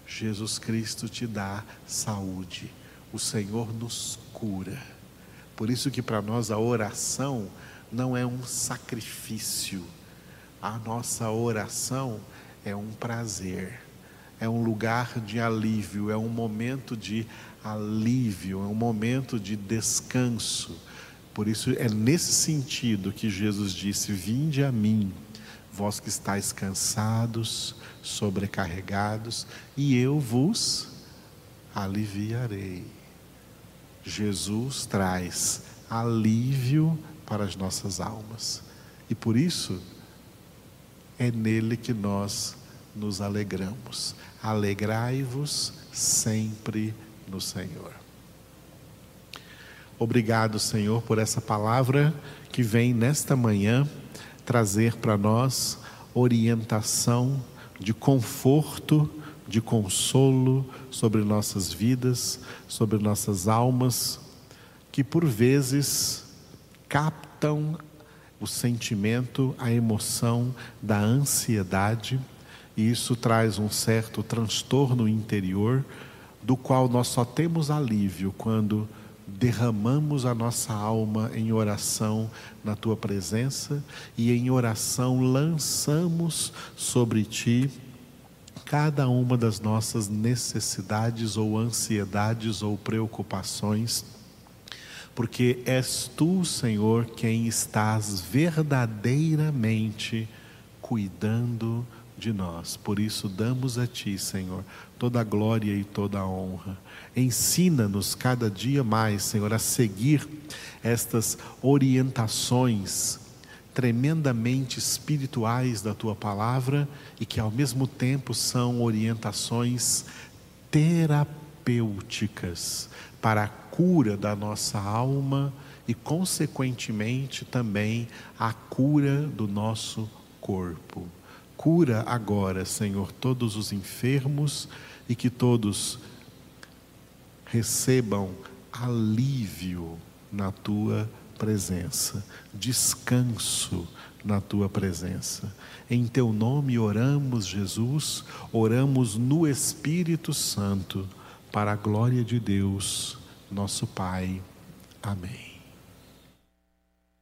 Jesus 0.06 0.60
Cristo 0.60 1.10
te 1.10 1.25
dá 1.25 1.63
saúde. 1.88 2.71
O 3.12 3.17
Senhor 3.17 3.73
nos 3.73 4.19
cura. 4.34 4.80
Por 5.56 5.71
isso 5.71 5.89
que 5.89 6.03
para 6.03 6.21
nós 6.21 6.51
a 6.51 6.60
oração 6.60 7.49
não 7.91 8.15
é 8.15 8.23
um 8.23 8.43
sacrifício. 8.43 9.84
A 10.62 10.77
nossa 10.77 11.32
oração 11.32 12.19
é 12.67 12.75
um 12.75 12.91
prazer. 12.91 13.80
É 14.39 14.47
um 14.47 14.62
lugar 14.62 15.19
de 15.19 15.39
alívio, 15.39 16.12
é 16.12 16.17
um 16.17 16.30
momento 16.30 16.95
de 16.95 17.25
alívio, 17.63 18.62
é 18.62 18.67
um 18.67 18.75
momento 18.75 19.39
de 19.39 19.56
descanso. 19.56 20.77
Por 21.34 21.47
isso 21.47 21.71
é 21.71 21.89
nesse 21.89 22.34
sentido 22.34 23.12
que 23.12 23.30
Jesus 23.30 23.73
disse: 23.73 24.12
Vinde 24.12 24.63
a 24.63 24.71
mim, 24.71 25.12
vós 25.73 25.99
que 25.99 26.10
estáis 26.10 26.51
cansados, 26.51 27.75
sobrecarregados, 28.03 29.47
e 29.75 29.97
eu 29.97 30.19
vos 30.19 30.89
aliviarei. 31.73 32.86
Jesus 34.03 34.86
traz 34.86 35.63
alívio 35.89 36.97
para 37.25 37.43
as 37.43 37.56
nossas 37.56 37.99
almas. 37.99 38.62
E 39.10 39.15
por 39.15 39.36
isso 39.36 39.82
é 41.17 41.32
nele 41.32 41.77
que 41.77 41.93
nós 41.93 42.56
nos 42.95 43.21
alegramos. 43.21 44.15
Alegrai-vos 44.41 45.73
sempre 45.91 46.93
no 47.27 47.41
Senhor. 47.41 47.93
Obrigado, 49.99 50.60
Senhor, 50.60 51.01
por 51.01 51.17
essa 51.17 51.41
palavra 51.41 52.13
que 52.51 52.62
vem 52.62 52.93
nesta 52.93 53.36
manhã 53.36 53.88
trazer 54.45 54.95
para 54.95 55.17
nós 55.17 55.80
orientação 56.13 57.43
de 57.80 57.93
conforto, 57.93 59.10
de 59.47 59.60
consolo 59.60 60.65
sobre 60.91 61.23
nossas 61.23 61.71
vidas, 61.71 62.39
sobre 62.67 62.97
nossas 62.97 63.47
almas, 63.47 64.19
que 64.91 65.03
por 65.03 65.25
vezes 65.25 66.25
captam 66.88 67.77
o 68.39 68.47
sentimento, 68.47 69.56
a 69.58 69.71
emoção 69.71 70.54
da 70.82 71.00
ansiedade, 71.00 72.19
e 72.76 72.89
isso 72.89 73.15
traz 73.15 73.58
um 73.58 73.69
certo 73.69 74.21
transtorno 74.21 75.08
interior, 75.08 75.84
do 76.43 76.56
qual 76.56 76.88
nós 76.88 77.08
só 77.08 77.26
temos 77.26 77.71
alívio 77.71 78.34
quando 78.38 78.88
derramamos 79.28 80.26
a 80.26 80.34
nossa 80.34 80.73
alma 80.73 81.30
em 81.36 81.52
oração 81.52 82.30
na 82.63 82.76
tua 82.76 82.95
presença 82.95 83.84
e 84.17 84.32
em 84.32 84.50
oração 84.50 85.19
lançamos 85.19 86.54
sobre 86.78 87.23
ti 87.23 87.69
cada 88.63 89.08
uma 89.08 89.38
das 89.38 89.60
nossas 89.60 90.10
necessidades 90.10 91.38
ou 91.38 91.58
ansiedades 91.58 92.62
ou 92.62 92.78
preocupações, 92.78 94.04
porque 95.17 95.60
és 95.65 96.10
tu, 96.15 96.45
Senhor, 96.45 97.08
quem 97.08 97.47
estás 97.47 98.21
verdadeiramente 98.21 100.30
cuidando 100.80 101.84
de 102.15 102.32
nós. 102.32 102.77
Por 102.77 102.99
isso 102.99 103.27
damos 103.27 103.80
a 103.80 103.88
ti, 103.88 104.15
Senhor, 104.19 104.63
toda 104.99 105.19
a 105.19 105.23
glória 105.23 105.73
e 105.73 105.84
toda 105.84 106.19
a 106.19 106.27
honra. 106.27 106.77
Ensina-nos 107.15 108.13
cada 108.13 108.47
dia 108.47 108.84
mais, 108.84 109.23
Senhor, 109.23 109.51
a 109.51 109.58
seguir 109.58 110.30
estas 110.84 111.36
orientações 111.63 113.19
tremendamente 113.73 114.77
espirituais 114.77 115.82
da 115.82 115.95
tua 115.95 116.15
palavra 116.15 116.88
e 117.19 117.25
que 117.25 117.39
ao 117.39 117.49
mesmo 117.49 117.88
tempo 117.88 118.36
são 118.36 118.84
orientações 118.84 120.06
terapêuticas 121.67 122.89
para 123.21 123.43
a 123.43 123.47
cura 123.47 124.15
da 124.15 124.36
nossa 124.36 124.80
alma 124.80 125.53
e, 125.86 125.93
consequentemente, 125.93 127.43
também 127.43 128.08
a 128.39 128.53
cura 128.53 129.23
do 129.23 129.47
nosso 129.47 130.10
corpo. 130.39 131.06
Cura 131.58 132.03
agora, 132.08 132.63
Senhor, 132.63 133.12
todos 133.12 133.58
os 133.58 133.73
enfermos 133.73 134.69
e 135.10 135.15
que 135.15 135.30
todos 135.30 135.99
recebam 137.45 138.32
alívio 138.71 139.97
na 140.32 140.51
tua 140.51 141.10
presença, 141.38 142.23
descanso 142.53 143.88
na 144.23 144.39
tua 144.39 144.69
presença. 144.69 145.53
Em 145.89 146.06
teu 146.06 146.32
nome 146.32 146.77
oramos, 146.77 147.45
Jesus, 147.45 148.23
oramos 148.51 149.15
no 149.15 149.47
Espírito 149.47 150.34
Santo, 150.34 151.08
para 151.57 151.71
a 151.71 151.75
glória 151.75 152.23
de 152.23 152.39
Deus, 152.39 153.17
nosso 153.49 153.87
Pai. 153.87 154.39
Amém. 155.01 155.46